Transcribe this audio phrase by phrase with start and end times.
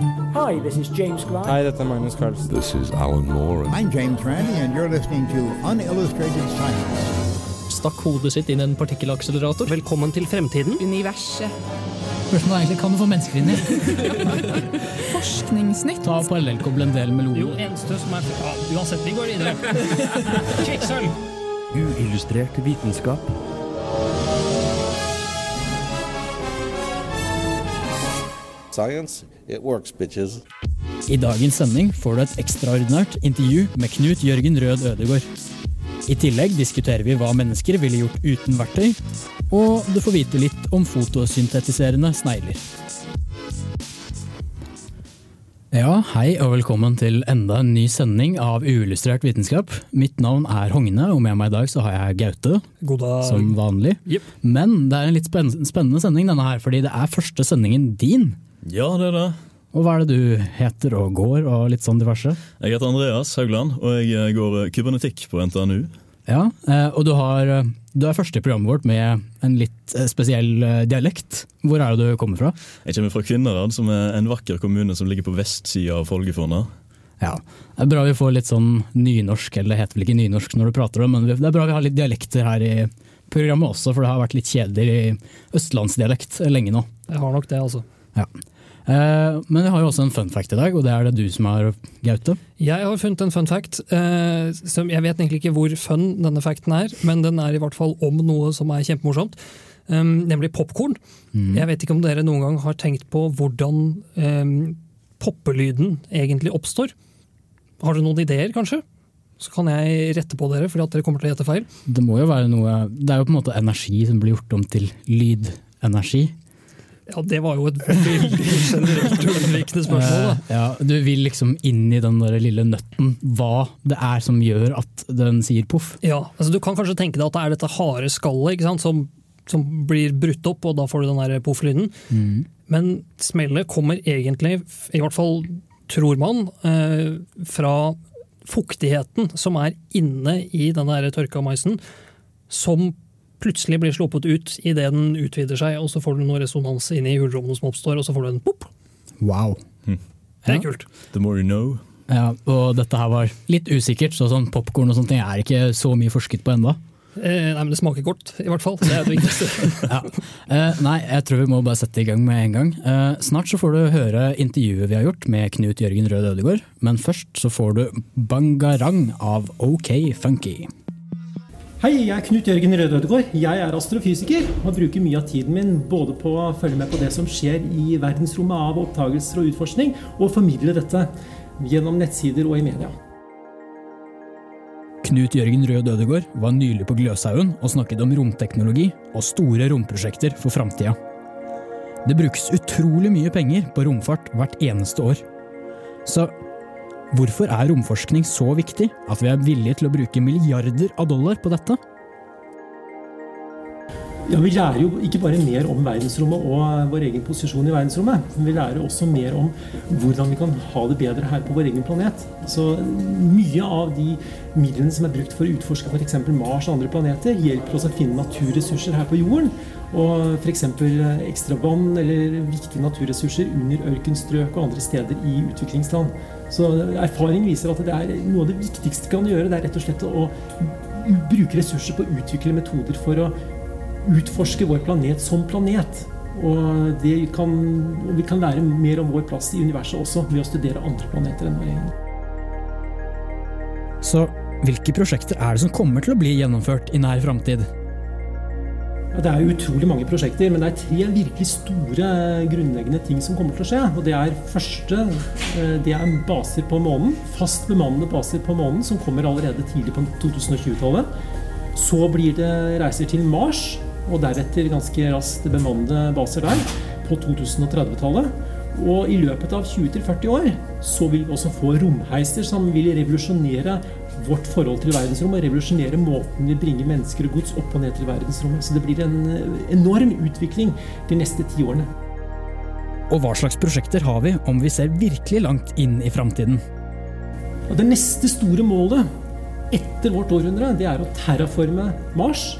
[0.00, 1.46] Hi, this is James Grant.
[1.46, 2.48] Hei, dette er Magnus Carlsen.
[2.54, 3.66] This is Alan Moore.
[3.68, 7.02] I'm James Randi, and you're listening to Unillustrated Science.
[7.68, 9.68] Stakk hodet sitt inn en partikkelakselerator.
[9.68, 10.78] Velkommen til fremtiden.
[10.80, 11.52] Universet.
[12.30, 13.58] Spørsmålet er egentlig kan du få mennesker inn i?
[15.16, 16.02] Forskningsnytt.
[16.08, 17.42] Ta parallellkoble en del meloner.
[17.42, 19.76] Jo, eneste som er ja, Uansett, vi går videre.
[20.64, 21.24] Kvikksølv.
[21.76, 23.49] Uillustrert vitenskap.
[28.70, 30.40] Science, it works, bitches.
[31.10, 35.26] I dagens sending får du et ekstraordinært intervju med Knut Jørgen Rød Ødegård.
[36.10, 38.92] I tillegg diskuterer vi hva mennesker ville gjort uten verktøy,
[39.50, 42.58] og du får vite litt om fotosyntetiserende snegler.
[45.70, 49.70] Ja, hei og velkommen til enda en ny sending av Uillustrert vitenskap.
[49.94, 53.22] Mitt navn er Hogne, og med meg i dag så har jeg Gaute, God dag.
[53.28, 53.96] som vanlig.
[54.06, 54.30] Yep.
[54.42, 58.32] Men det er en litt spennende sending denne her, fordi det er første sendingen din.
[58.68, 59.28] Ja, det er det.
[59.70, 62.32] Og hva er det du heter og går, og litt sånn diverse?
[62.58, 65.84] Jeg heter Andreas Haugland, og jeg eh, går eh, kybernetikk på NTNU.
[66.26, 67.48] Ja, eh, og du, har,
[67.94, 70.50] du er første i programmet vårt med en litt spesiell
[70.90, 71.44] dialekt.
[71.62, 72.50] Hvor er det du kommer fra?
[72.84, 76.64] Jeg kommer fra Kvinnherad, som er en vakker kommune som ligger på vestsida av Folgefonna.
[77.20, 77.34] Ja,
[77.76, 80.70] Det er bra vi får litt sånn nynorsk, eller det heter vel ikke nynorsk når
[80.70, 82.74] du prater om, men det er bra vi har litt dialekter her i
[83.30, 85.00] programmet også, for det har vært litt kjedelig
[85.56, 86.82] østlandsdialekt lenge nå.
[87.10, 87.84] Jeg har nok det, altså.
[88.16, 88.26] Ja.
[88.90, 91.14] Eh, Men jeg har jo også en fun fact i dag, og det er det
[91.18, 92.36] du som har, Gaute.
[92.58, 93.80] Jeg har funnet en fun fact.
[93.92, 97.60] Eh, som jeg vet egentlig ikke hvor fun denne facten er, men den er i
[97.62, 99.38] hvert fall om noe som er kjempemorsomt.
[99.90, 100.92] Nemlig popkorn.
[101.34, 103.80] Jeg vet ikke om dere noen gang har tenkt på hvordan
[104.14, 104.52] um,
[105.18, 106.92] poppelyden egentlig oppstår.
[107.82, 108.84] Har dere noen ideer, kanskje?
[109.40, 111.66] Så kan jeg rette på dere, fordi at dere kommer til å gjette feil.
[111.90, 114.54] Det må jo være noe Det er jo på en måte energi som blir gjort
[114.60, 116.22] om til lydenergi.
[117.14, 120.24] Ja, Det var jo et veldig generelt unnvikende spørsmål.
[120.24, 120.32] da.
[120.32, 124.40] Eh, Ja, du vil liksom inn i den der lille nøtten, hva det er som
[124.44, 125.96] gjør at den sier poff.
[126.06, 129.08] Ja, altså Du kan kanskje tenke deg at det er dette harde skallet som,
[129.50, 131.90] som blir brutt opp, og da får du den poff-lyden.
[132.70, 134.60] Men smellet kommer egentlig,
[134.94, 135.42] i hvert fall
[135.90, 137.18] tror man, eh,
[137.50, 137.94] fra
[138.50, 141.78] fuktigheten som er inne i den tørka maisen,
[142.50, 142.92] som
[143.40, 147.16] plutselig blir sluppet ut idet den utvider seg, og så får du noe resonans inni
[147.20, 148.64] hulrommene som oppstår, og så får du en pop.
[149.20, 149.56] Wow.
[149.86, 149.98] Det
[150.48, 150.60] er Ja.
[150.70, 150.84] kult.
[151.12, 151.78] The more you know.
[152.08, 155.68] Ja, og dette her var litt usikkert, så sånn popkorn og sånne ting er ikke
[155.76, 156.76] så mye forsket på enda.
[157.20, 158.76] Eh, nei, men det smaker godt, i hvert fall.
[158.78, 159.46] Det er det viktigste.
[159.90, 160.00] Ja.
[160.48, 162.70] Eh, nei, jeg tror vi må bare sette i gang med en gang.
[162.86, 166.62] Eh, snart så får du høre intervjuet vi har gjort med Knut Jørgen Rød Ødegård,
[166.80, 170.66] men først så får du Bangarang av OK Funky.
[171.80, 173.30] Hei, jeg er Knut Jørgen Røde Ødegård.
[173.32, 176.98] Jeg er astrofysiker og bruker mye av tiden min både på å følge med på
[177.00, 181.06] det som skjer i verdensrommet av oppdagelser og utforskning, og formidle dette
[181.72, 182.90] gjennom nettsider og i media.
[185.08, 190.36] Knut Jørgen Rød Ødegård var nylig på Gløshaugen og snakket om romteknologi og store romprosjekter
[190.36, 190.92] for framtida.
[192.04, 195.24] Det brukes utrolig mye penger på romfart hvert eneste år.
[196.04, 196.28] Så
[197.18, 201.40] hvorfor er romforskning så viktig at vi er villige til å bruke milliarder av dollar
[201.42, 201.78] på dette?
[204.30, 208.36] Ja, Vi lærer jo ikke bare mer om verdensrommet og vår egen posisjon i verdensrommet,
[208.36, 209.48] men vi lærer også mer om
[209.90, 212.22] hvordan vi kan ha det bedre her på vår egen planet.
[212.46, 214.14] Så Mye av de
[214.54, 216.14] midlene som er brukt for å utforske f.eks.
[216.28, 219.50] Mars og andre planeter, hjelper oss å finne naturressurser her på jorden.
[219.98, 220.62] Og f.eks.
[221.26, 226.14] ekstra vann eller viktige naturressurser under ørkenstrøk og andre steder i utviklingsland.
[226.50, 226.66] Så
[226.98, 229.78] erfaring viser at det er noe av det viktigste vi kan gjøre, det er rett
[229.78, 230.26] og slett å
[231.30, 233.30] bruke ressurser på å utvikle metoder for å
[234.10, 236.04] utforske vår planet som planet.
[236.40, 237.02] Og,
[237.34, 237.56] kan,
[238.16, 241.50] vi kan lære mer om vår plass i universet også ved å studere andre planeter
[241.50, 241.90] enn vår egen.
[244.00, 244.24] Så
[244.64, 247.66] hvilke prosjekter er det som kommer til å bli gjennomført i nær framtid?
[249.10, 252.10] Det er utrolig mange prosjekter, men det er tre virkelig store
[252.48, 253.80] grunnleggende ting som kommer til å skje.
[253.98, 255.00] Og det er første
[255.58, 257.16] eh, det er baser på månen.
[257.34, 261.10] Fast bemannede baser på månen, som kommer allerede tidlig på 2020-tallet.
[261.80, 262.52] Så blir det
[262.82, 266.62] reiser til Mars, og deretter ganske raskt bemannede baser der
[267.08, 268.30] på 2030-tallet.
[268.86, 270.46] Og i løpet av 20-40 år
[270.86, 273.80] så vil vi også få romheiser som vil revolusjonere
[274.26, 275.44] vårt forhold til verdensrommet.
[275.46, 278.64] Revolusjonere måten vi bringer mennesker og gods opp og ned til verdensrommet.
[278.64, 279.18] Så det blir en
[279.72, 280.74] enorm utvikling
[281.10, 281.86] de neste ti årene.
[283.10, 286.60] Og hva slags prosjekter har vi om vi ser virkelig langt inn i framtiden?
[287.70, 289.06] Det neste store målet
[289.74, 292.52] etter vårt århundre, det er å terraforme Mars.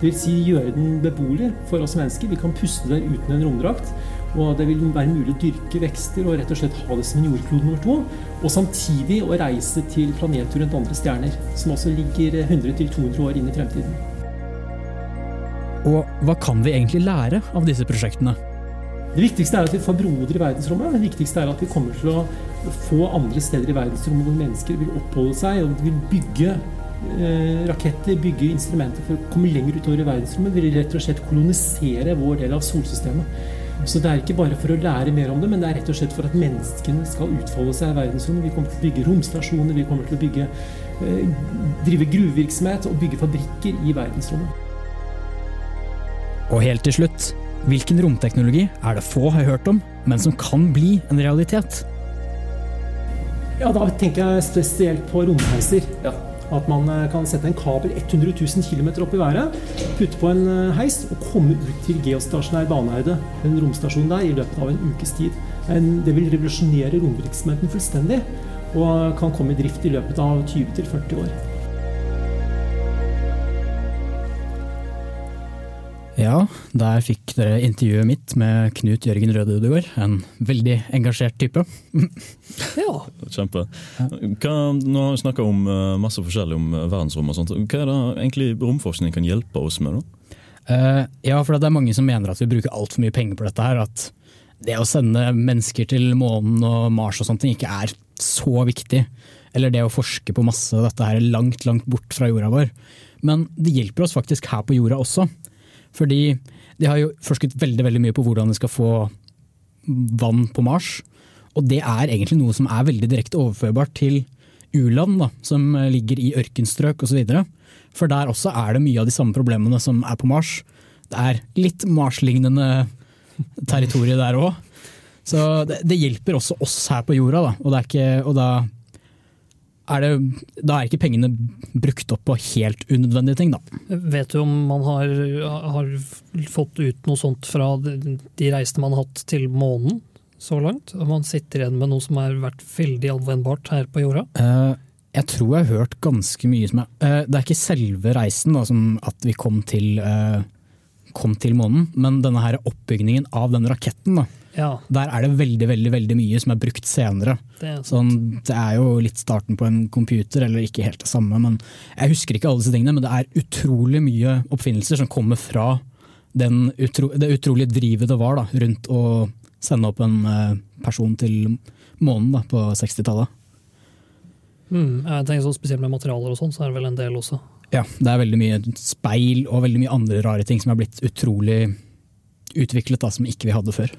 [0.00, 0.18] Dvs.
[0.26, 2.28] Si gjøre den beboelig for oss mennesker.
[2.28, 3.92] Vi kan puste der uten en romdrakt.
[4.36, 7.22] Og det vil være mulig å dyrke vekster og rett og slett ha det som
[7.22, 8.00] en jordklode nummer to.
[8.42, 13.48] Og samtidig å reise til planeter rundt andre stjerner, som også ligger 100-200 år inn
[13.48, 13.96] i fremtiden.
[15.86, 18.34] Og hva kan vi egentlig lære av disse prosjektene?
[19.16, 20.92] Det viktigste er at vi får broder i verdensrommet.
[20.92, 22.24] Det viktigste er at vi kommer til å
[22.88, 28.18] få andre steder i verdensrommet hvor mennesker vil oppholde seg og vil bygge eh, raketter,
[28.20, 30.58] bygge instrumenter for å komme lenger utover i verdensrommet.
[30.58, 33.64] Vil rett og slett kolonisere vår del av solsystemet.
[33.84, 35.90] Så det er ikke bare for å lære mer om det, men det er rett
[35.92, 38.46] og slett for at menneskene skal utfolde seg i verdensrommet.
[38.48, 40.46] Vi kommer til å bygge romstasjoner, vi kommer til å bygge,
[41.06, 41.26] eh,
[41.86, 44.62] drive gruvevirksomhet og bygge fabrikker i verdensrommet.
[46.50, 47.34] Og helt til slutt,
[47.66, 51.84] hvilken romteknologi er det få har hørt om, men som kan bli en realitet?
[53.60, 55.82] Ja, Da tenker jeg spesielt på romheiser.
[56.54, 59.56] At man eh, kan sette en kabel 100 000 km opp i været,
[59.98, 64.36] putte på en eh, heis og komme ut til geostasjonær Baneheide, en romstasjon der, i
[64.36, 65.34] løpet av en ukes tid.
[65.66, 68.20] Det vil revolusjonere romvirksomheten fullstendig,
[68.78, 71.55] og kan komme i drift i løpet av 20-40 år.
[76.16, 79.88] Ja, der fikk dere intervjuet mitt med Knut Jørgen Røde Ødegaard.
[80.00, 81.60] En veldig engasjert type.
[82.80, 82.94] ja.
[83.28, 83.66] Kjempe.
[84.00, 87.52] Hva, nå har vi snakka om uh, masse forskjellig om uh, verdensrom og sånt.
[87.52, 89.98] Hva er det egentlig romforskning kan hjelpe oss med?
[89.98, 90.38] da?
[90.66, 93.44] Uh, ja, for det er mange som mener at vi bruker altfor mye penger på
[93.46, 93.82] dette her.
[93.84, 94.08] At
[94.64, 97.92] det å sende mennesker til månen og Mars og sånne ting ikke er
[98.22, 99.02] så viktig.
[99.56, 102.72] Eller det å forske på masse av dette her langt, langt bort fra jorda vår.
[103.26, 105.28] Men det hjelper oss faktisk her på jorda også.
[105.96, 106.36] Fordi
[106.76, 108.90] de har jo forsket veldig, veldig mye på hvordan de skal få
[110.20, 111.00] vann på Mars.
[111.56, 114.24] Og det er egentlig noe som er veldig direkte overførbart til
[114.76, 117.22] u-land, som ligger i ørkenstrøk osv.
[117.96, 120.58] For der også er det mye av de samme problemene som er på Mars.
[121.08, 122.86] Det er litt Mars-lignende
[123.68, 124.62] territorium der òg.
[125.26, 127.52] Så det, det, hjelper også oss her på jorda, da.
[127.64, 128.48] Og, ikke, og da
[129.86, 130.10] er det,
[130.66, 131.30] da er ikke pengene
[131.76, 133.60] brukt opp på helt unødvendige ting, da.
[133.88, 135.12] Vet du om man har,
[135.76, 135.92] har
[136.50, 140.00] fått ut noe sånt fra de reisene man har hatt til månen
[140.42, 140.94] så langt?
[140.96, 144.26] Om man sitter igjen med noe som har vært veldig anvendbart her på jorda?
[144.38, 144.74] Uh,
[145.16, 148.58] jeg tror jeg har hørt ganske mye som er uh, Det er ikke selve reisen
[148.58, 150.42] da, som at vi kom til, uh,
[151.16, 154.20] kom til månen, men denne her oppbygningen av den raketten.
[154.20, 154.70] da ja.
[154.88, 157.36] Der er det veldig veldig, veldig mye som er brukt senere.
[157.60, 158.10] Det er, sånn,
[158.46, 161.38] det er jo litt starten på en computer, eller ikke helt det samme.
[161.42, 161.58] men
[161.94, 165.74] Jeg husker ikke alle disse tingene, men det er utrolig mye oppfinnelser som kommer fra
[166.36, 169.28] utro, det utrolige drivet det var da, rundt å
[169.62, 171.56] sende opp en uh, person til
[172.04, 173.32] månen da, på 60-tallet.
[174.68, 177.16] Mm, jeg tenker sånn Spesielt med materialer og sånn, så er det vel en del
[177.16, 177.38] også.
[177.72, 181.00] Ja, det er veldig mye speil og veldig mye andre rare ting som er blitt
[181.06, 181.60] utrolig
[182.56, 183.94] utviklet da, som ikke vi hadde før.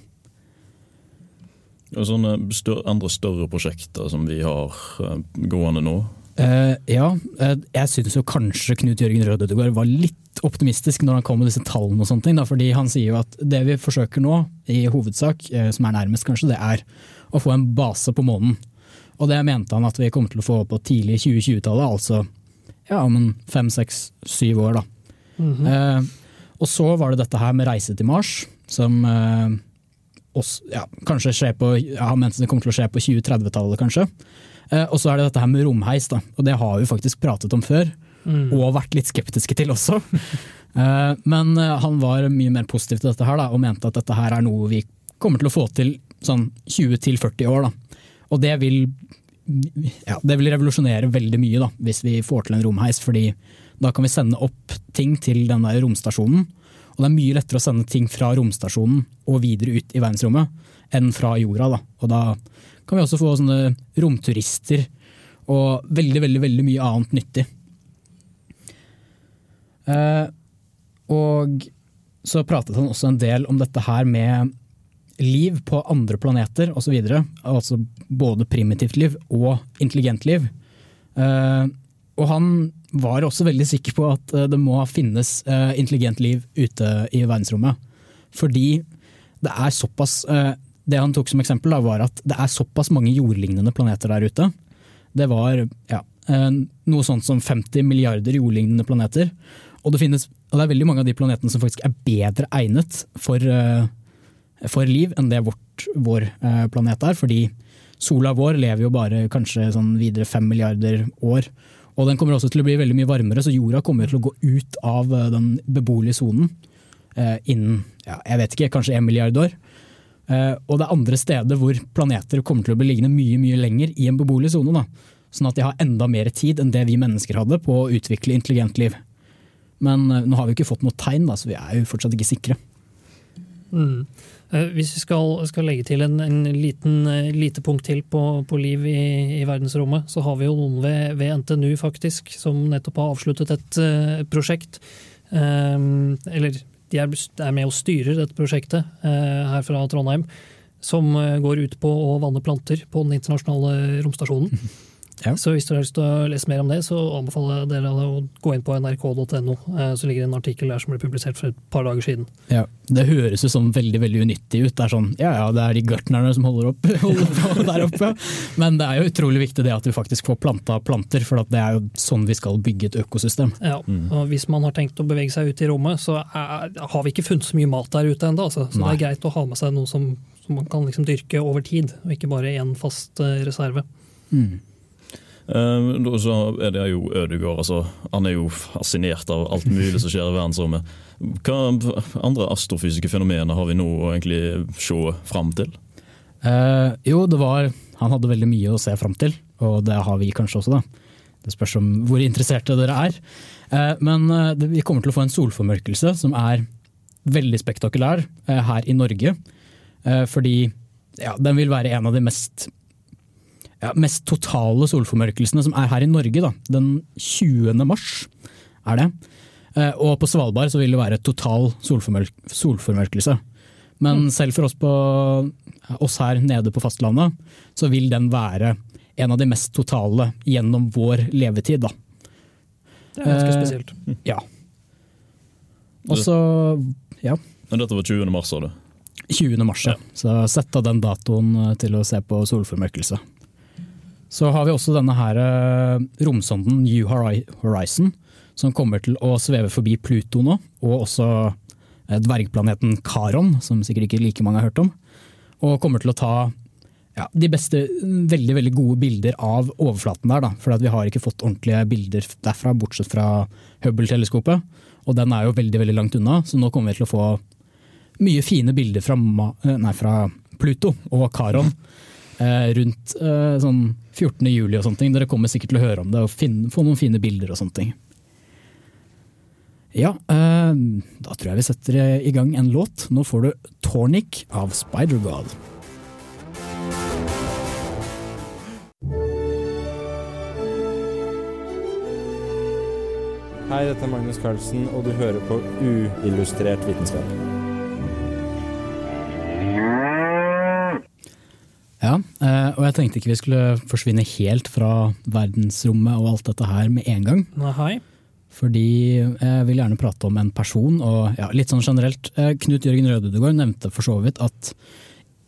[1.95, 5.18] Og sånne større, andre større prosjekter som vi har uh,
[5.48, 5.98] gående nå?
[6.38, 11.19] Uh, ja, uh, jeg synes jo kanskje Knut Jørgen Rød Ødegaard var litt optimistisk når
[11.19, 12.04] han kom med disse tallene.
[12.04, 15.48] og sånne ting, da, fordi Han sier jo at det vi forsøker nå, i hovedsak,
[15.74, 16.84] som er nærmest kanskje, det er
[17.34, 18.54] å få en base på månen.
[19.18, 22.19] Og det mente han at vi kommer til å få på tidlig 2020-tallet, altså
[22.92, 24.78] ja, om fem, seks, syv år.
[24.78, 24.84] da.
[25.38, 26.07] Mm -hmm.
[26.60, 29.06] og så var det dette her med reise til Mars, som
[30.38, 34.07] også, ja, kanskje skje på, Han mente det kommer til å skje på 2030-tallet, kanskje.
[34.72, 36.20] Eh, og så er det dette her med romheis, da.
[36.36, 37.89] og det har vi faktisk pratet om før.
[38.27, 38.51] Mm.
[38.51, 40.01] Og vært litt skeptiske til også.
[40.82, 44.00] eh, men eh, han var mye mer positiv til dette her, da, og mente at
[44.00, 44.84] dette her er noe vi
[45.17, 47.70] kommer til å få til sånn 20-40 år.
[47.70, 48.01] Da.
[48.34, 48.84] Og det vil,
[50.06, 53.00] ja, det vil revolusjonere veldig mye da, hvis vi får til en romheis.
[53.03, 53.32] fordi
[53.77, 56.48] da kan vi sende opp ting til den der romstasjonen
[56.98, 60.96] og det er mye lettere å sende ting fra romstasjonen og videre ut i verdensrommet
[60.98, 61.68] enn fra jorda.
[61.75, 61.80] Da.
[62.01, 62.22] Og da
[62.88, 64.88] kan vi også få sånne romturister
[65.54, 67.46] og veldig, veldig, veldig mye annet nyttig.
[69.88, 70.25] Eh,
[71.13, 71.68] og
[72.27, 74.56] så pratet han også en del om dette her med
[75.22, 76.98] liv på andre planeter osv.
[77.46, 77.77] Altså
[78.08, 80.50] både primitivt liv og intelligent liv.
[81.13, 81.70] Eh,
[82.18, 82.50] og han
[82.96, 87.24] var også veldig sikker på at eh, det må finnes eh, intelligent liv ute i
[87.25, 87.79] verdensrommet.
[88.36, 88.82] Fordi
[89.44, 90.53] det er såpass eh,
[90.88, 94.24] Det han tok som eksempel, da, var at det er såpass mange jordlignende planeter der
[94.24, 94.46] ute.
[95.12, 96.00] Det var ja,
[96.88, 99.27] noe sånt som 50 milliarder jordlignende planeter.
[99.84, 102.48] Og det, finnes, og det er veldig mange av de planetene som faktisk er bedre
[102.56, 103.44] egnet for,
[104.72, 106.29] for liv enn det vårt, vår
[106.72, 107.20] planet er.
[107.20, 107.41] Fordi
[108.00, 111.51] sola vår lever jo bare kanskje sånn videre fem milliarder år.
[111.98, 114.25] Og den kommer også til å bli veldig mye varmere, så jorda kommer til å
[114.27, 116.51] gå ut av eh, den beboelige sonen
[117.18, 119.56] eh, innen ja, jeg vet ikke, kanskje en milliard år.
[120.30, 123.60] Eh, og det er andre steder hvor planeter kommer til å bli liggende mye mye
[123.60, 124.86] lenger i en beboelig sone.
[125.34, 128.38] Sånn at de har enda mer tid enn det vi mennesker hadde på å utvikle
[128.38, 128.96] intelligent liv.
[129.84, 132.30] Men nå har vi ikke fått noe tegn, da, så vi er jo fortsatt ikke
[132.30, 132.56] sikre.
[133.77, 134.07] Mm.
[134.51, 138.24] Eh, Hvis vi skal, skal legge til en, en liten eh, lite punkt til på,
[138.48, 142.65] på liv i, i verdensrommet, så har vi jo noen ved, ved NTNU faktisk, som
[142.72, 144.81] nettopp har avsluttet et uh, prosjekt.
[145.29, 146.55] Um, eller
[146.88, 147.12] de er,
[147.43, 150.24] er med og styrer dette prosjektet uh, her fra Trondheim.
[150.79, 154.53] Som uh, går ut på å vanne planter på den internasjonale romstasjonen.
[155.25, 155.33] Ja.
[155.39, 157.91] Så hvis dere har lyst til å lese mer om det, så anbefaler jeg dere
[157.91, 159.55] å gå inn på nrk.no.
[159.74, 162.27] Eh, så ligger det en artikkel der som ble publisert for et par dager siden.
[162.53, 164.75] Ja, Det høres jo sånn veldig veldig unyttig ut.
[164.77, 167.88] Det er sånn, ja ja, det er de gartnerne som holder, opp, holder på der
[167.88, 168.12] oppe.
[168.62, 171.51] Men det er jo utrolig viktig det at vi faktisk får planta planter, for at
[171.51, 173.51] det er jo sånn vi skal bygge et økosystem.
[173.59, 177.03] Ja, og Hvis man har tenkt å bevege seg ut i rommet, så er, har
[177.03, 178.47] vi ikke funnet så mye mat der ute ennå.
[178.47, 178.69] Altså.
[178.71, 178.93] Så Nei.
[178.93, 180.12] det er greit å ha med seg noe som,
[180.45, 183.83] som man kan liksom dyrke over tid, og ikke bare én fast eh, reserve.
[184.31, 184.59] Mm.
[185.48, 187.63] Eh, da så er det jo Ødegaard.
[187.63, 190.96] Altså, han er jo fascinert av alt mulig som skjer i verdensrommet.
[191.48, 191.60] Hva
[192.25, 194.42] andre astrofysiske fenomener har vi nå å egentlig
[194.77, 194.98] se
[195.30, 195.72] fram til?
[196.46, 200.18] Eh, jo, det var Han hadde veldig mye å se fram til, og det har
[200.22, 201.06] vi kanskje også, da.
[201.42, 203.16] Det spørs om hvor interesserte dere er.
[203.74, 206.68] Eh, men eh, det, vi kommer til å få en solformørkelse som er
[207.25, 209.34] veldig spektakulær eh, her i Norge.
[210.06, 210.68] Eh, fordi
[211.18, 212.68] ja, den vil være en av de mest
[213.84, 216.41] ja, mest totale solformørkelsene som er her i Norge.
[216.41, 216.51] Da.
[216.72, 217.74] Den 20.
[217.86, 218.27] mars
[218.88, 219.07] er det.
[219.77, 223.38] Eh, Og på Svalbard så vil det være total solformørk solformørkelse.
[224.00, 224.89] Men selv for oss, på,
[226.00, 227.34] oss her nede på fastlandet,
[227.77, 228.75] så vil den være
[229.17, 231.81] en av de mest totale gjennom vår levetid.
[231.81, 231.89] Da.
[233.17, 233.93] Det er ganske Eh, spesielt.
[234.29, 234.38] Ja.
[236.10, 236.36] Og så
[237.24, 237.34] ja,
[237.72, 238.29] Men Dette var 20.
[238.31, 238.69] mars, sa du?
[239.34, 239.57] 20.
[239.65, 239.81] mars.
[239.89, 239.96] Ja.
[240.13, 243.17] Så sett av den datoen eh, til å se på solformørkelse.
[244.29, 248.12] Så har vi også denne her eh, romsonden New Horizon,
[248.57, 254.10] som kommer til å sveve forbi Pluto nå, og også eh, dvergplaneten Karon, som sikkert
[254.10, 254.91] ikke like mange har hørt om.
[255.63, 256.34] Og kommer til å ta
[257.17, 260.50] ja, de beste, veldig veldig gode bilder av overflaten der.
[260.62, 263.48] For vi har ikke fått ordentlige bilder derfra, bortsett fra
[263.86, 264.84] Hubble-teleskopet.
[265.07, 267.29] Og den er jo veldig veldig langt unna, så nå kommer vi til å få
[268.27, 270.19] mye fine bilder fra, eh, nei, fra
[270.57, 271.72] Pluto og Karon
[272.39, 274.48] rundt eh, sånn 14.
[274.51, 275.15] juli og sånne ting.
[275.15, 277.60] Dere kommer sikkert til å høre om det og finne, få noen fine bilder og
[277.60, 277.96] sånne ting.
[279.98, 280.74] Ja, eh,
[281.25, 283.08] da tror jeg vi setter i gang en låt.
[283.10, 285.56] Nå får du Tornik av Spider-God.
[293.67, 297.57] Hei, dette er Magnus Carlsen, og du hører på Uillustrert vitenskap.
[302.77, 304.91] Og jeg tenkte ikke vi skulle forsvinne helt fra
[305.25, 307.41] verdensrommet og alt dette her med en gang.
[307.58, 307.98] Nei.
[308.58, 308.84] Fordi
[309.17, 312.29] jeg vil gjerne prate om en person, og ja, litt sånn generelt.
[312.38, 314.72] eh, Knut Jørgen Rødudegård nevnte for så vidt at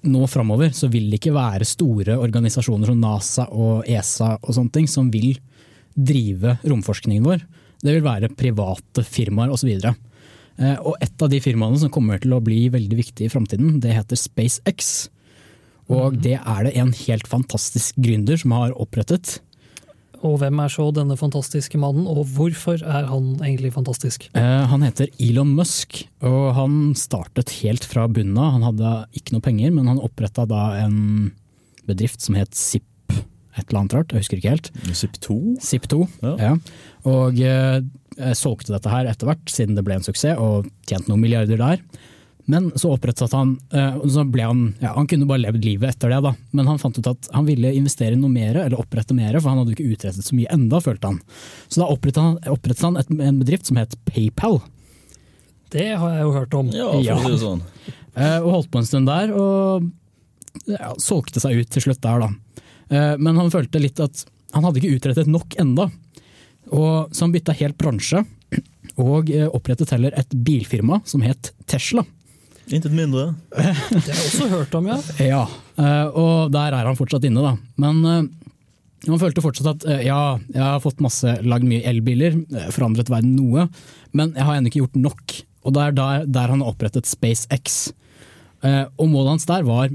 [0.09, 4.71] nå framover så vil det ikke være store organisasjoner som NASA og ESA og sånne
[4.77, 5.33] ting som vil
[5.95, 7.41] drive romforskningen vår.
[7.83, 9.71] Det vil være private firmaer osv.
[9.83, 13.79] Eh, Og et av de firmaene som kommer til å bli veldig viktig i framtiden,
[13.83, 15.09] det heter SpaceX.
[15.89, 19.39] Og det er det en helt fantastisk gründer som har opprettet.
[20.19, 24.27] Og hvem er så denne fantastiske mannen, og hvorfor er han egentlig fantastisk?
[24.35, 28.51] Eh, Han heter Elon Musk, og han startet helt fra bunnen av.
[28.57, 31.31] Han hadde ikke noe penger, men han oppretta da en
[31.87, 32.83] bedrift som het Zip
[33.57, 34.67] et eller annet rart, jeg husker ikke helt.
[34.95, 35.35] ZIP2?
[35.59, 36.35] Zip2, Ja.
[36.39, 36.51] ja.
[37.09, 37.81] Og eh,
[38.37, 41.81] solgte dette her etter hvert, siden det ble en suksess, og tjente noen milliarder der.
[42.49, 45.91] Men så opprettet han eh, og så ble han, ja, han kunne bare levd livet
[45.93, 46.31] etter det, da.
[46.57, 49.61] Men han fant ut at han ville investere noe mer, eller opprette mer, for han
[49.61, 51.19] hadde jo ikke utrettet så mye enda, følte han.
[51.67, 54.57] Så da opprettet han, opprettet han et, en bedrift som het PayPal.
[55.69, 56.73] Det har jeg jo hørt om.
[56.73, 57.65] Ja, for å si det sånn.
[58.19, 59.85] Eh, og holdt på en stund der, og
[60.67, 62.63] ja, solgte seg ut til slutt der, da.
[62.89, 64.25] Eh, men han følte litt at
[64.57, 65.85] han hadde ikke utrettet nok enda.
[66.73, 68.25] Og, så han bytta helt bransje,
[68.99, 72.03] og opprettet heller et bilfirma som het Tesla.
[72.69, 73.31] Intet mindre.
[73.55, 74.99] Det har jeg også hørt om, ja.
[75.23, 75.43] Ja,
[75.81, 77.55] eh, og der er han fortsatt inne, da.
[77.81, 78.29] Men man
[79.07, 83.11] han følte fortsatt at eh, ja, jeg har fått masse, lagd mye elbiler, eh, forandret
[83.11, 83.69] verden noe,
[84.11, 85.37] men jeg har ennå ikke gjort nok.
[85.63, 87.79] Og det er der, der han har opprettet SpaceX.
[88.63, 89.93] Eh, Og målet hans der var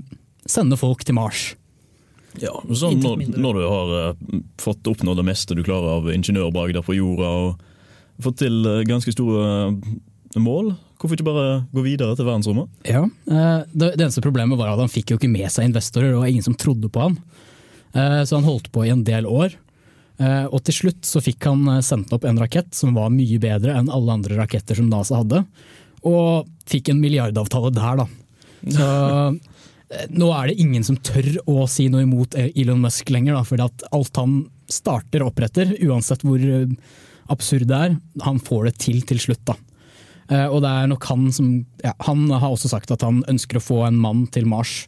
[0.48, 1.50] sende folk til Mars.
[2.40, 6.84] Ja, sånn når, når du har eh, fått oppnådd det meste du klarer av ingeniørbragder
[6.86, 10.72] på jorda, og fått til eh, ganske store eh, mål,
[11.04, 12.70] Hvorfor ikke bare gå videre til verdensrommet?
[12.88, 16.25] Ja, eh, det, eneste problemet var at han fikk jo ikke med seg investorer, og
[16.25, 17.18] ingen som trodde på han.
[17.92, 19.52] Eh, Så han holdt på i en del år.
[20.16, 23.75] Eh, Og til slutt så fikk han sendt opp en rakett som var mye bedre
[23.76, 25.42] enn alle andre raketter som NASA hadde.
[26.08, 28.08] Og fikk en milliardavtale der, da.
[28.64, 28.88] Så
[30.08, 33.68] nå er det ingen som tør å si noe imot Elon Musk lenger, da, fordi
[33.92, 34.38] alt han
[34.73, 36.40] starter og oppretter, uansett hvor
[37.28, 39.44] absurd det er, han får det til til slutt.
[39.44, 39.54] da.
[40.30, 41.50] Eh, Og det er nok han som
[41.84, 44.86] ja, Han har også sagt at han ønsker å få en mann til Mars,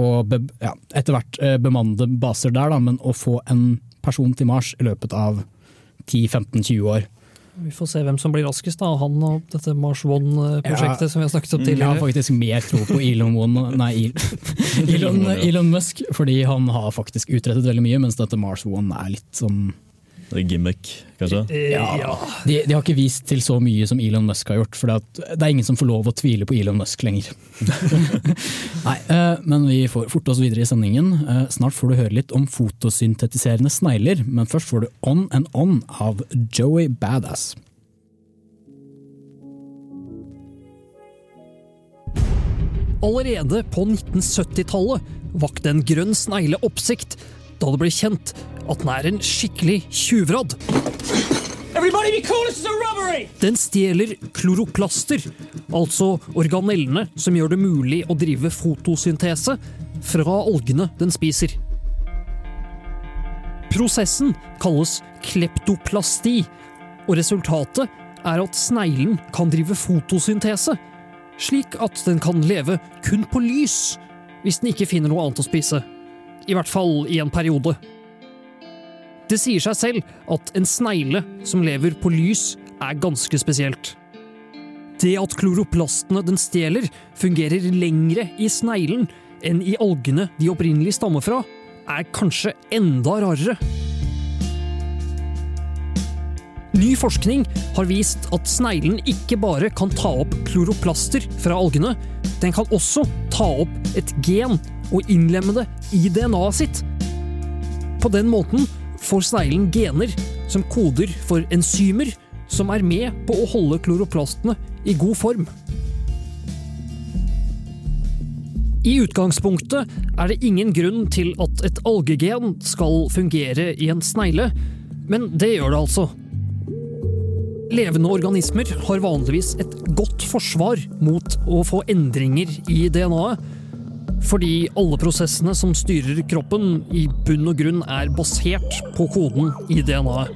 [0.00, 4.32] og be, ja, etter hvert eh, bemannede baser der, da, men å få en person
[4.32, 5.42] til Mars i løpet av
[6.08, 7.08] 10-15-20 år.
[7.60, 8.88] Vi får se hvem som blir raskest, da.
[8.96, 11.08] Han og dette Mars One-prosjektet Ja.
[11.12, 11.78] som vi har snakket om tidligere.
[11.90, 14.12] Jeg har faktisk mer tro på Elon, One, nei,
[14.94, 19.12] Elon, Elon Musk, fordi han har faktisk utrettet veldig mye, mens dette Mars One er
[19.18, 19.74] litt sånn
[20.38, 21.42] gimmick, kanskje?
[21.72, 22.14] Ja.
[22.46, 25.36] De, de har ikke vist til så mye som Elon Musk har gjort, for det
[25.36, 27.32] er ingen som får lov å tvile på Elon Musk lenger.
[28.86, 31.10] Nei, eh, men vi får forte oss videre i sendingen.
[31.24, 35.50] Eh, Snart får du høre litt om fotosyntetiserende snegler, men først får du On and
[35.50, 36.22] On av
[36.54, 37.52] Joey Badass.
[43.00, 45.04] Allerede på 1970-tallet
[45.40, 47.16] vakte en grønn snegle oppsikt
[47.60, 48.34] da det ble kjent
[48.70, 50.56] at den er en skikkelig tjuvradd.
[53.40, 55.22] Den stjeler kloroplaster,
[55.74, 59.56] altså organellene som gjør det mulig å drive fotosyntese,
[60.00, 61.54] fra algene den spiser.
[63.70, 66.40] Prosessen kalles kleptoplasti,
[67.06, 67.86] og resultatet
[68.26, 70.76] er at sneglen kan drive fotosyntese,
[71.40, 73.96] slik at den kan leve kun på lys
[74.42, 75.80] hvis den ikke finner noe annet å spise.
[76.50, 77.76] I hvert fall i en periode.
[79.30, 83.92] Det sier seg selv at en snegle som lever på lys, er ganske spesielt.
[85.00, 89.06] Det at kloroplastene den stjeler, fungerer lengre i sneglen
[89.46, 91.42] enn i algene de opprinnelig stammer fra,
[91.88, 93.56] er kanskje enda rarere.
[96.80, 97.44] Ny forskning
[97.76, 101.94] har vist at sneglen ikke bare kan ta opp kloroplaster fra algene,
[102.40, 104.56] den kan også ta opp et gen
[104.90, 106.82] og innlemme det i DNA-et sitt.
[108.00, 108.66] På den måten
[109.00, 110.12] får sneglen gener
[110.50, 112.12] som koder for enzymer
[112.50, 115.46] som er med på å holde kloroplastene i god form.
[118.80, 124.48] I utgangspunktet er det ingen grunn til at et algegen skal fungere i en snegle,
[125.10, 126.06] men det gjør det altså.
[127.70, 133.44] Levende organismer har vanligvis et godt forsvar mot å få endringer i DNA-et,
[134.26, 139.80] fordi alle prosessene som styrer kroppen, i bunn og grunn er basert på koden i
[139.86, 140.34] DNA-et.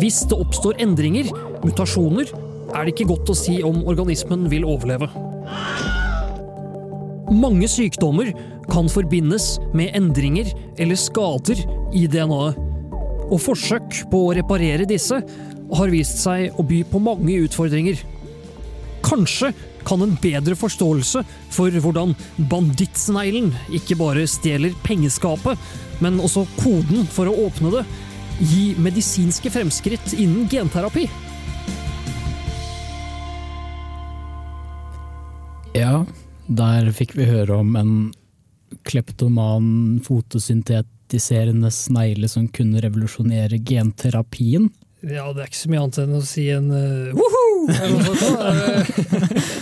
[0.00, 1.30] Hvis det oppstår endringer,
[1.62, 2.28] mutasjoner,
[2.74, 5.08] er det ikke godt å si om organismen vil overleve.
[7.32, 8.32] Mange sykdommer
[8.70, 10.50] kan forbindes med endringer
[10.82, 11.62] eller skader
[11.96, 12.58] i DNA-et,
[13.26, 15.16] og forsøk på å reparere disse
[15.74, 17.98] har vist seg å by på mange utfordringer.
[19.06, 19.50] Kanskje
[19.86, 21.22] kan en bedre forståelse
[21.54, 22.14] for hvordan
[22.50, 25.58] bandittsneglen ikke bare stjeler pengeskapet,
[26.02, 27.84] men også koden for å åpne det,
[28.42, 31.06] gi medisinske fremskritt innen genterapi.
[35.76, 36.04] Ja,
[36.48, 37.92] der fikk vi høre om en
[38.88, 44.70] kleptoman fotosyntetiserende snegle som kunne revolusjonere genterapien.
[45.06, 47.42] Ja, det er ikke så mye annet enn å si en uh, woho!
[47.70, 48.50] sånt, da.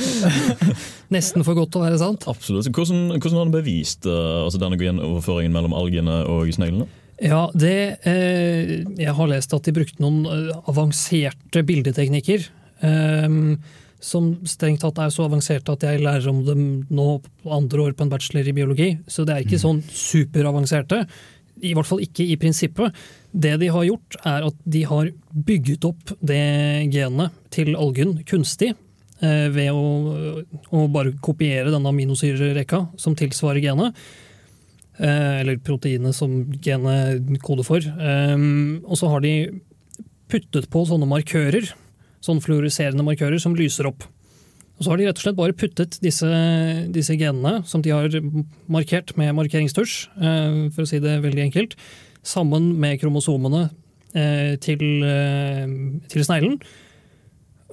[1.14, 2.26] Nesten for godt til å være sant.
[2.30, 2.68] Absolutt.
[2.72, 6.88] Hvordan, hvordan har du bevist uh, altså denne genoverføringen mellom algene og sneglene?
[7.22, 12.48] Ja, det eh, Jeg har lest at de brukte noen eh, avanserte bildeteknikker.
[12.82, 13.56] ehm,
[14.04, 18.04] som strengt tatt er så avanserte at jeg lærer om dem nå andre år på
[18.04, 18.88] en bachelor i biologi.
[19.08, 21.06] Så det er ikke sånn superavanserte.
[21.62, 22.94] I hvert fall ikke i prinsippet.
[23.30, 25.10] Det de har gjort, er at de har
[25.46, 26.40] bygget opp det
[26.94, 28.74] genet til algen kunstig.
[29.22, 33.94] eh, Ved å, å bare kopiere denne aminosyrerekka som tilsvarer genet.
[34.98, 37.82] Eh, eller proteinet som genet koder for.
[37.98, 39.60] Um, og så har de
[40.30, 41.66] puttet på sånne markører,
[42.22, 44.06] sånne fluoriserende markører som lyser opp.
[44.74, 46.28] Og så har de rett og slett bare puttet disse,
[46.94, 48.14] disse genene, som de har
[48.66, 51.76] markert med markeringstusj, eh, for å si det veldig enkelt,
[52.26, 53.68] sammen med kromosomene
[54.16, 55.68] eh, til, eh,
[56.10, 56.58] til sneglen.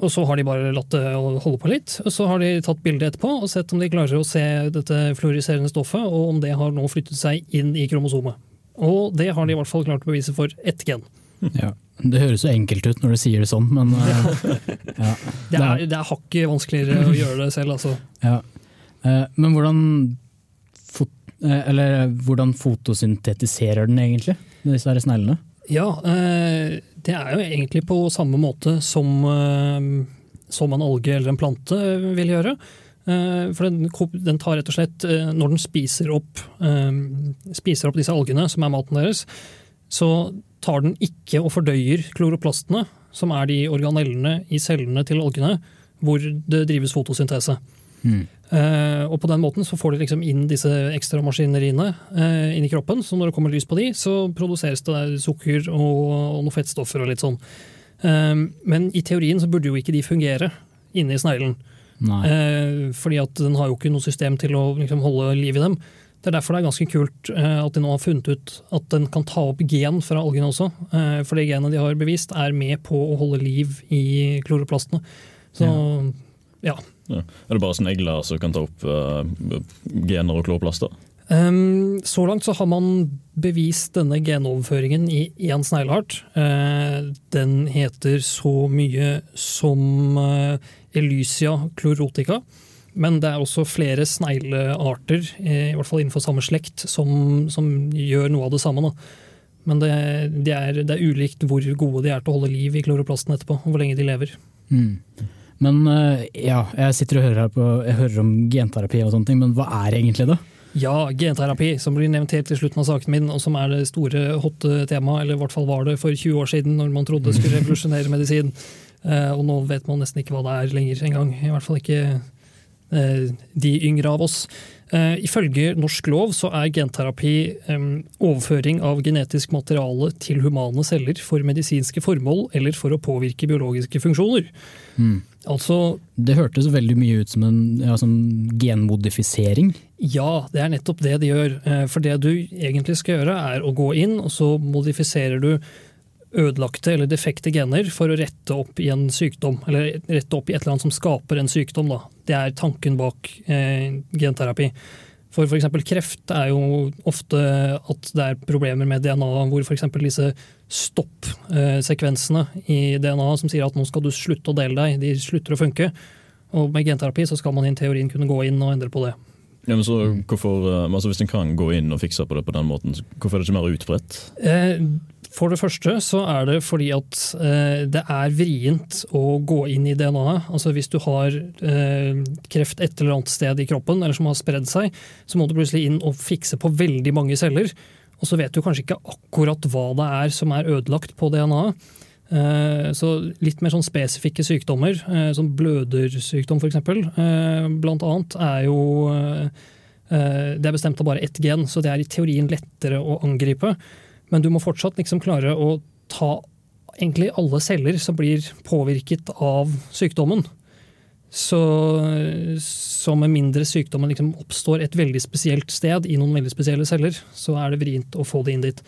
[0.01, 1.97] Og så har de bare latt det holde på litt.
[2.05, 5.01] Og så har de tatt bilde etterpå og sett om de klarer å se dette
[5.19, 8.39] fluoriserende stoffet, og om det har nå flyttet seg inn i kromosomet.
[8.81, 11.03] Og det har de i hvert fall klart å bevise for ett gen.
[11.57, 11.73] Ja.
[12.03, 14.33] Det høres jo enkelt ut når du sier det sånn, men eh,
[14.97, 15.13] ja.
[15.51, 17.95] Det er, det er hakket vanskeligere å gjøre det selv, altså.
[18.25, 18.39] Ja.
[19.05, 19.79] Eh, Men hvordan,
[20.93, 21.11] fot,
[21.41, 25.39] eller, hvordan fotosyntetiserer den egentlig, disse her sneglene?
[25.71, 29.21] Ja, det er jo egentlig på samme måte som,
[30.51, 31.77] som en alge eller en plante
[32.17, 32.55] vil gjøre.
[33.05, 33.85] For den,
[34.25, 35.05] den tar rett og slett,
[35.37, 36.41] når den spiser opp,
[37.55, 39.23] spiser opp disse algene, som er maten deres,
[39.87, 40.09] så
[40.63, 45.57] tar den ikke og fordøyer kloroplastene, som er de organellene i cellene til algene,
[46.01, 47.57] hvor det drives fotosyntese.
[48.51, 52.65] Eh, og på den måten så får de liksom inn disse ekstra maskineriene eh, inn
[52.65, 56.41] i kroppen, så når det kommer lys på de, så produseres det sukker og, og
[56.41, 57.37] noen fettstoffer og litt sånn.
[58.01, 60.47] Uh, men i teorien så burde jo ikke de fungere
[60.97, 61.53] inni sneglen.
[62.01, 62.21] Nei.
[62.25, 65.61] Eh, fordi at den har jo ikke noe system til å liksom, holde liv i
[65.61, 65.77] dem.
[66.21, 68.87] Det er derfor det er ganske kult eh, at de nå har funnet ut at
[68.93, 70.69] den kan ta opp gen fra algene også.
[70.93, 74.03] Eh, for det genet de har bevist er med på å holde liv i
[74.45, 75.01] kloroplastene.
[75.57, 75.67] Så
[76.61, 76.77] ja.
[77.09, 77.23] Ja.
[77.49, 79.25] Er det bare snegler som kan ta opp uh,
[80.07, 80.93] gener og kloroplaster?
[81.31, 83.07] Um, så langt så har man
[83.39, 86.21] bevist denne genoverføringen i én snegleart.
[86.35, 90.59] Uh, den heter så mye som uh,
[90.93, 92.41] Elysia chlorotica.
[92.93, 97.67] Men det er også flere sneglearter, eh, i hvert fall innenfor samme slekt, som, som
[97.95, 98.83] gjør noe av det samme.
[98.83, 98.91] Da.
[99.69, 99.91] Men det,
[100.47, 103.35] det, er, det er ulikt hvor gode de er til å holde liv i kloroplasten
[103.35, 104.33] etterpå, og hvor lenge de lever.
[104.73, 104.97] Mm.
[105.61, 109.39] Men eh, ja, jeg sitter og hører, på, jeg hører om genterapi og sånne ting,
[109.43, 110.39] men hva er egentlig det?
[110.81, 113.89] Ja, genterapi, som blir nevnt helt til slutten av saken min, og som er det
[113.89, 117.07] store hotte temaet, eller i hvert fall var det for 20 år siden, når man
[117.07, 118.53] trodde det skulle revolusjonere medisin.
[119.03, 121.33] Eh, og nå vet man nesten ikke hva det er lenger engang.
[121.37, 122.01] I hvert fall ikke
[122.91, 124.45] de yngre av oss.
[124.91, 127.35] Eh, ifølge norsk lov så er genterapi
[127.71, 127.83] eh,
[128.19, 134.01] overføring av genetisk materiale til humane celler for medisinske formål eller for å påvirke biologiske
[134.03, 134.49] funksjoner.
[135.49, 135.77] Altså
[136.19, 138.11] Det hørtes veldig mye ut som en ja, som
[138.59, 139.71] genmodifisering.
[140.03, 141.55] Ja, det er nettopp det de gjør.
[141.63, 145.55] Eh, For det du egentlig skal gjøre, er å gå inn, og så modifiserer du
[146.31, 150.55] ødelagte eller defekte gener for å rette opp i en sykdom, eller rette opp i
[150.55, 151.91] et eller annet som skaper en sykdom.
[151.91, 152.01] Da.
[152.27, 154.71] Det er tanken bak eh, genterapi.
[155.31, 155.67] For f.eks.
[155.87, 157.39] kreft er jo ofte
[157.79, 159.85] at det er problemer med DNA, hvor f.eks.
[160.03, 160.31] disse
[160.71, 165.55] stopp-sekvensene i DNA som sier at nå skal du slutte å dele deg, de slutter
[165.55, 165.91] å funke.
[166.51, 169.15] Og med genterapi så skal man i teorien kunne gå inn og endre på det.
[169.69, 172.43] Ja, men så hvorfor, eh, altså Hvis en kan gå inn og fikse på det
[172.47, 174.17] på den måten, hvorfor er det ikke mer utbredt?
[174.41, 174.81] Eh,
[175.31, 179.85] For det første så er det fordi at eh, det er vrient å gå inn
[179.87, 180.49] i DNA-et.
[180.51, 182.19] Altså hvis du har eh,
[182.51, 184.91] kreft et eller annet sted i kroppen, eller som har spredd seg,
[185.23, 187.71] så må du plutselig inn og fikse på veldig mange celler.
[188.19, 191.89] Og så vet du kanskje ikke akkurat hva det er som er ødelagt på DNA-et.
[192.31, 196.79] Eh, Så litt mer sånn spesifikke sykdommer, eh, som blødersykdom f.eks.,
[197.81, 198.77] blant annet, er jo
[199.15, 199.49] eh,
[200.11, 203.19] eh, Det er bestemt av bare ett gen, så det er i teorien lettere å
[203.23, 203.77] angripe.
[204.31, 205.75] Men du må fortsatt liksom klare å
[206.11, 206.39] ta
[206.97, 210.43] egentlig alle celler som blir påvirket av sykdommen.
[211.31, 211.59] Så,
[212.59, 217.15] så med mindre sykdommen liksom oppstår et veldig spesielt sted i noen veldig spesielle celler,
[217.31, 218.81] så er det vrient å få det inn dit.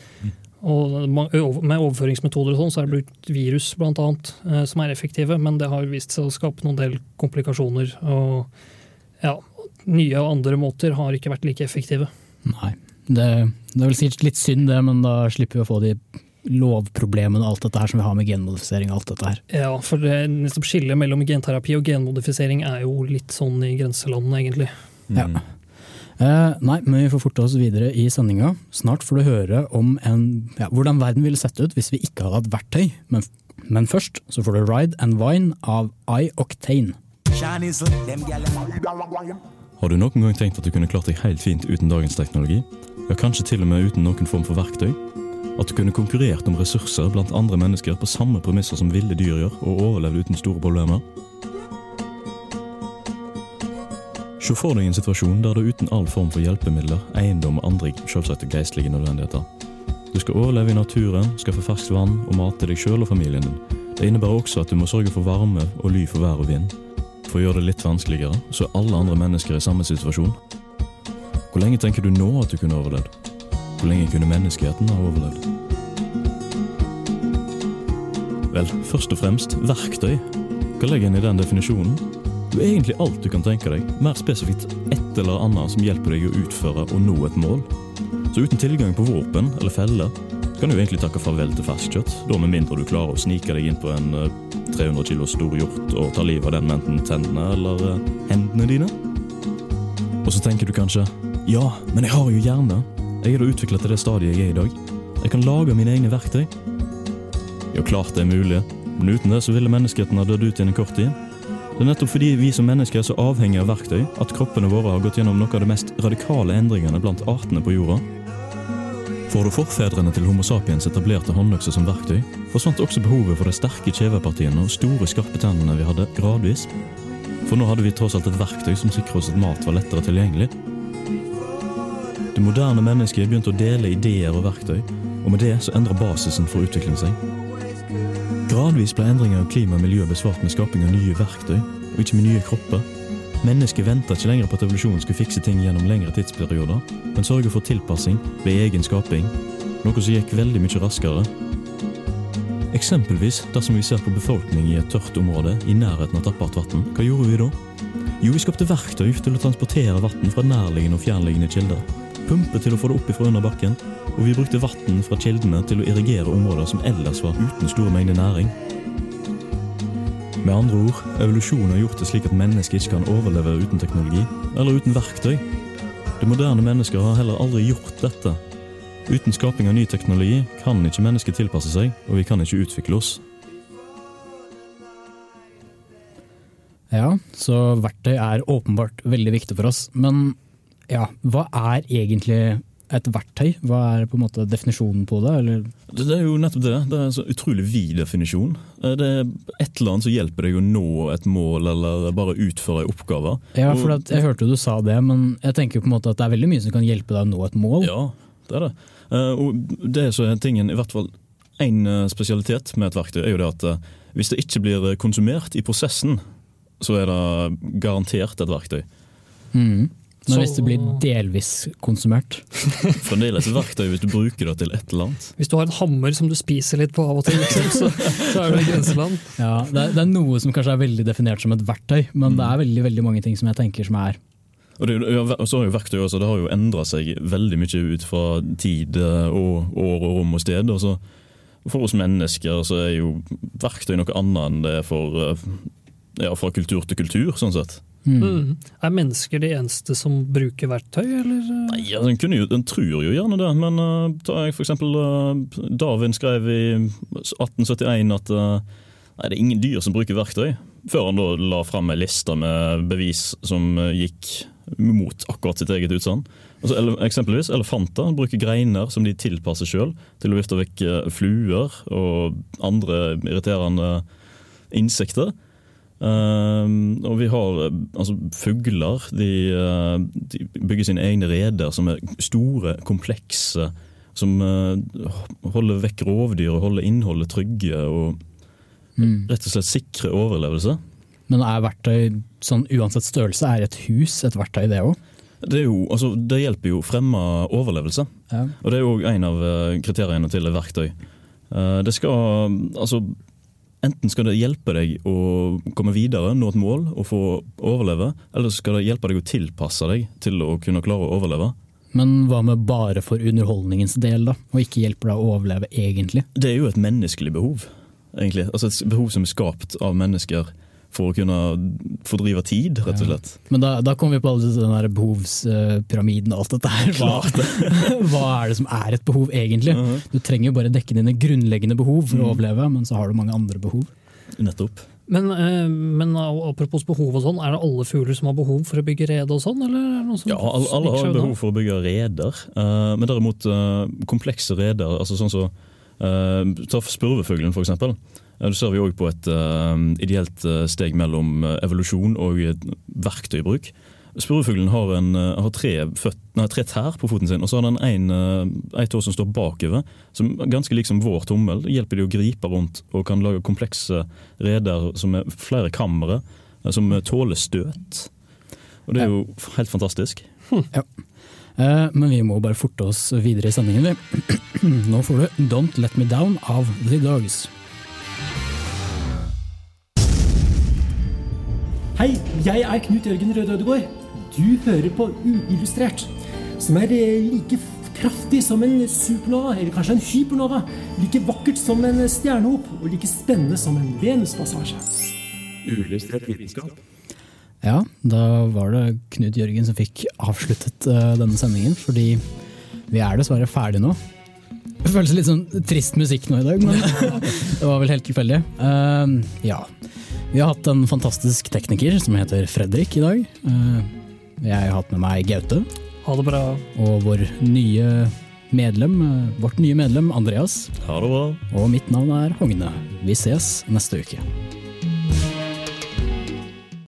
[0.63, 1.31] Og med
[1.75, 4.33] overføringsmetoder og sånn, så er det brukt virus blant annet,
[4.67, 7.95] som er effektive, men det har vist seg å skape noen del komplikasjoner.
[8.03, 9.37] Og ja,
[9.87, 12.09] nye og andre måter har ikke vært like effektive.
[12.47, 12.75] Nei.
[13.07, 13.29] Det,
[13.73, 15.95] det er vel sikkert litt synd det, men da slipper vi å få de
[16.43, 19.41] lovproblemene og alt dette her som vi har med genmodifisering og alt dette her.
[19.63, 24.41] Ja, for det nettopp skillet mellom genterapi og genmodifisering er jo litt sånn i grenselandene,
[24.41, 24.69] egentlig.
[25.13, 25.29] Ja.
[26.21, 28.53] Eh, nei, men vi får forte oss videre i sendinga.
[28.75, 32.27] Snart får du høre om en, ja, hvordan verden ville sett ut hvis vi ikke
[32.27, 32.91] hadde hatt verktøy.
[33.13, 33.25] Men,
[33.63, 36.93] men først så får du Ride and Vine av iOctane.
[39.83, 42.61] Har du noen gang tenkt at du kunne klart deg helt fint uten dagens teknologi?
[43.09, 44.93] Ja, kanskje til og med uten noen form for verktøy?
[45.59, 49.41] At du kunne konkurrert om ressurser blant andre mennesker på samme premisser som ville dyr
[49.41, 51.03] gjør, og overlevd uten store problemer?
[54.39, 57.91] Se for deg en situasjon der du uten all form for hjelpemidler, eiendom og andre
[58.07, 59.43] selvsagte geistlige nødvendigheter.
[60.13, 63.59] Du skal overleve i naturen, skaffe ferskt vann og mate deg sjøl og familien din.
[63.99, 66.71] Det innebærer også at du må sørge for varme og ly for vær og vind.
[67.33, 70.29] For å gjøre det litt vanskeligere, så er alle andre mennesker i samme situasjon.
[71.49, 73.31] Hvor lenge tenker du nå at du kunne overlevd?
[73.79, 75.47] Hvor lenge kunne menneskeheten ha overlevd?
[78.53, 80.13] Vel, først og fremst verktøy.
[80.77, 81.97] Hva legger en i den definisjonen?
[82.53, 86.13] Det er egentlig alt du kan tenke deg, mer spesifikt et eller annet som hjelper
[86.13, 87.65] deg å utføre og nå et mål.
[88.35, 90.13] Så uten tilgang på våpen eller feller,
[90.63, 92.11] kan du egentlig takke farvel til festkjøtt.
[92.29, 94.29] Da med mindre du klarer å snike deg inn på en eh,
[94.71, 98.67] 300 kilo stor hjort og ta livet av den med enten tennene eller eh, hendene
[98.69, 98.87] dine.
[100.23, 101.03] Og så tenker du kanskje
[101.51, 102.79] ja, men jeg har jo hjerne.
[103.25, 104.79] Jeg er da utvikla til det stadiet jeg er i dag.
[105.25, 106.47] Jeg kan lage mine egne verktøy.
[107.75, 108.63] Ja, klart det er mulig,
[109.01, 111.11] men uten det så ville menneskeheten ha dødd ut innen kort tid.
[111.73, 114.95] Det er nettopp fordi vi som mennesker er så avhengige av verktøy, at kroppene våre
[114.95, 117.99] har gått gjennom noe av de mest radikale endringene blant artene på jorda.
[119.33, 122.19] For da forfedrene til Homo sapiens etablerte håndøkse som verktøy,
[122.53, 126.67] forsvant også behovet for de sterke kjevepartiene og store, skarpe tennene vi hadde, gradvis.
[127.49, 130.05] For nå hadde vi tross alt et verktøy som sikret oss at mat var lettere
[130.05, 130.51] tilgjengelig.
[132.35, 134.83] Det moderne mennesket begynte å dele ideer og verktøy,
[135.23, 137.09] og med det så endra basisen for utvikling seg.
[138.53, 142.21] Gradvis ble endringer av klima og miljø besvart med skaping av nye verktøy, og ikke
[142.21, 142.85] med nye kropper.
[143.43, 146.77] Mennesket venta ikke lenger på at evolusjonen skulle fikse ting gjennom lengre tidsperioder,
[147.11, 149.25] men sørge for tilpassing ved egen skaping,
[149.83, 151.25] noe som gikk veldig mye raskere.
[152.73, 156.85] Eksempelvis dersom vi ser på befolkning i et tørt område i nærheten av tappert vann,
[156.95, 157.49] hva gjorde vi da?
[158.23, 161.83] Jo, vi skapte verktøy til å transportere vann fra nærliggende og fjernliggende kilder.
[162.29, 163.75] Pumpe til å få det opp ifra under bakken,
[164.13, 167.91] og vi brukte vann fra kildene til å irrigere områder som ellers var uten store
[167.91, 168.47] mengder næring.
[170.43, 174.25] Med andre ord, evolusjonen har gjort det slik at mennesket ikke kan overleve uten teknologi,
[174.59, 175.37] eller uten verktøy.
[176.19, 178.33] Det moderne mennesket har heller aldri gjort dette.
[179.07, 182.99] Uten skaping av ny teknologi kan ikke mennesket tilpasse seg, og vi kan ikke utvikle
[182.99, 183.13] oss.
[186.91, 189.85] Ja, så verktøy er åpenbart veldig viktig for oss.
[189.95, 190.33] Men
[190.91, 192.59] ja, hva er egentlig
[192.93, 193.53] et verktøy?
[193.65, 195.33] Hva er på en måte definisjonen på det?
[195.39, 195.63] Eller?
[195.93, 196.75] Det, er jo nettopp det.
[196.91, 198.55] Det er en så utrolig vid definisjon.
[198.83, 199.23] Eh, Det er
[199.59, 203.39] et eller annet som hjelper deg å nå et mål, eller bare utføre oppgaver.
[203.55, 206.17] Ja, for Og- jeg hørte du sa det, men jeg tenker på en måte at
[206.17, 207.85] det er veldig mye som kan hjelpe deg å nå et mål.
[207.85, 208.11] Ja,
[208.49, 208.71] det er det.
[209.11, 211.09] Eh, Og det er så tingen, i hvert fall
[211.59, 213.79] en eh, spesialitet med et verktøy, er jo det at
[214.15, 216.19] hvis det ikke blir konsumert i prosessen,
[216.81, 218.83] så er det garantert et verktøy.
[219.53, 219.89] Mhm.
[220.23, 221.47] Men Så- hvis det blir delvis
[221.83, 222.37] konsumert
[223.09, 225.25] Fremdeles et verktøy hvis du bruker det til et eller annet.
[225.37, 227.89] Hvis du har en hammer som du spiser litt på av og til, liksom, så,
[228.31, 229.17] så er det grenseland.
[229.43, 232.33] ja, det, er, det er noe som kanskje er veldig definert som et verktøy, men
[232.33, 232.37] Mm.
[232.39, 234.15] det er veldig veldig mange ting som jeg tenker som er
[234.79, 237.83] Og, det, og så har jo verktøy også, det har jo endra seg veldig mye
[237.93, 238.23] ut fra
[238.57, 240.71] tid eh, og år og rom og sted.
[240.73, 240.95] Og så
[241.69, 243.11] for oss mennesker så er jo
[243.61, 245.43] verktøy noe annet enn det er for eh,
[246.25, 247.81] ja, fra kultur til kultur, sånn sett.
[248.03, 248.57] Mm.
[248.83, 251.43] Er mennesker de eneste som bruker verktøy, eller?
[251.71, 254.65] Nei, ja, den, kunne jo, den tror jo gjerne det, men uh, tar jeg for
[254.65, 256.63] eksempel uh, Darwin skrev i
[257.15, 260.55] 1871 at uh, nei, det er ingen dyr som bruker verktøy.
[260.91, 265.93] Før han da la fram ei liste med bevis som gikk mot akkurat sitt eget
[265.95, 266.25] utsagn.
[266.63, 271.71] Altså, ele eksempelvis elefanter bruker greiner som de tilpasser sjøl til å vifte vekk fluer
[271.91, 273.89] og andre irriterende
[274.75, 275.31] insekter.
[276.03, 279.05] Um, og vi har uh, altså, fugler.
[279.15, 283.69] De, uh, de bygger sine egne reder som er store, komplekse.
[284.17, 284.75] Som uh,
[285.55, 288.21] holder vekk rovdyr og holder innholdet trygge og
[288.93, 289.23] Mm.
[289.25, 290.75] rett og slett sikrer overlevelse.
[291.33, 294.93] Men er verktøy, sånn uansett størrelse, er et hus et verktøy det òg?
[295.49, 298.05] Det, jo, altså, det hjelper jo å fremme overlevelse.
[298.29, 298.43] Ja.
[298.61, 299.41] Og det er jo en av
[299.81, 300.91] kriteriene til verktøy.
[301.49, 303.01] Det skal altså
[303.83, 305.15] Enten skal det hjelpe deg å
[305.75, 307.19] komme videre, nå et mål og få
[307.59, 311.51] overleve, eller skal det hjelpe deg å tilpasse deg til å kunne klare å overleve.
[311.93, 314.37] Men hva med bare for underholdningens del, da?
[314.55, 316.23] Og ikke hjelper deg å overleve egentlig?
[316.33, 317.67] Det er jo et menneskelig behov,
[318.15, 318.47] egentlig.
[318.49, 320.49] Altså et behov som er skapt av mennesker
[320.93, 321.39] for å kunne
[322.07, 323.33] fordrive tid, rett og slett.
[323.53, 326.93] Men da, da kommer vi på alle den der behovspyramiden og alt dette her.
[326.99, 327.19] Hva,
[328.13, 329.75] hva er det som er et behov egentlig?
[330.13, 333.17] Du trenger jo bare dekke dine grunnleggende behov for å overleve, men så har du
[333.17, 333.85] mange andre behov.
[334.37, 334.85] Nettopp.
[335.11, 338.79] Men, eh, men apropos behov og sånn, er det alle fugler som har behov for
[338.79, 339.59] å bygge rede og sånn?
[339.65, 343.43] Eller noe som Ja, alle, alle har behov for å bygge reder, eh, men derimot
[343.45, 345.69] eh, komplekse reder, altså sånn som så,
[346.03, 347.93] Ta spurvefuglen, for eksempel.
[348.43, 352.41] Du ser vi òg på et eh, ideelt eh, steg mellom eh, evolusjon og
[353.05, 353.71] verktøybruk.
[354.13, 357.65] Spurvefuglen har, en, har tre, føt, nei, tre tær på foten sin, og så har
[357.65, 358.51] den en,
[358.91, 359.81] tå som står bakover,
[360.13, 361.63] som ganske lik som vår tommel.
[361.65, 364.03] Hjelper de å gripe rundt og kan lage komplekse
[364.37, 366.19] reder som er flere kamre,
[366.69, 368.03] som tåler støt.
[368.85, 369.25] Og det er jo
[369.57, 370.21] helt fantastisk.
[370.75, 370.85] Ja.
[371.55, 373.93] Eh, men vi må bare forte oss videre i sendingen.
[373.93, 374.37] vi.
[374.91, 377.43] Nå får du Don't Let Me Down av The Dogs.
[382.03, 383.83] Hei, jeg er Knut Jørgen Røde Ødegård.
[384.35, 386.01] Du hører på Uillustrert,
[386.59, 387.55] som er eh, like
[387.95, 390.59] kraftig som en supernova, eller kanskje en hypernova.
[390.97, 394.75] Like vakkert som en stjernehop, og like spennende som en Venuspassasje.
[395.63, 396.75] Uillustrert vitenskap.
[397.63, 398.83] Ja, da var det
[399.15, 402.17] Knut Jørgen som fikk avsluttet eh, denne sendingen, fordi
[402.91, 403.95] vi er dessverre ferdige nå.
[404.83, 406.83] Det føles litt sånn trist musikk nå i dag, men
[407.61, 408.43] det var vel helt tilfeldig.
[408.59, 409.63] Uh, ja.
[410.33, 413.19] Vi har hatt en fantastisk tekniker som heter Fredrik i dag.
[413.45, 413.81] Eh,
[414.41, 415.59] jeg har hatt med meg Gaute.
[416.07, 416.39] Ha det bra.
[416.81, 418.07] Og vår nye
[418.49, 420.71] medlem, eh, vårt nye medlem Andreas.
[420.87, 421.37] Ha det bra.
[421.53, 422.73] Og mitt navn er Hogne.
[423.05, 424.17] Vi ses neste uke.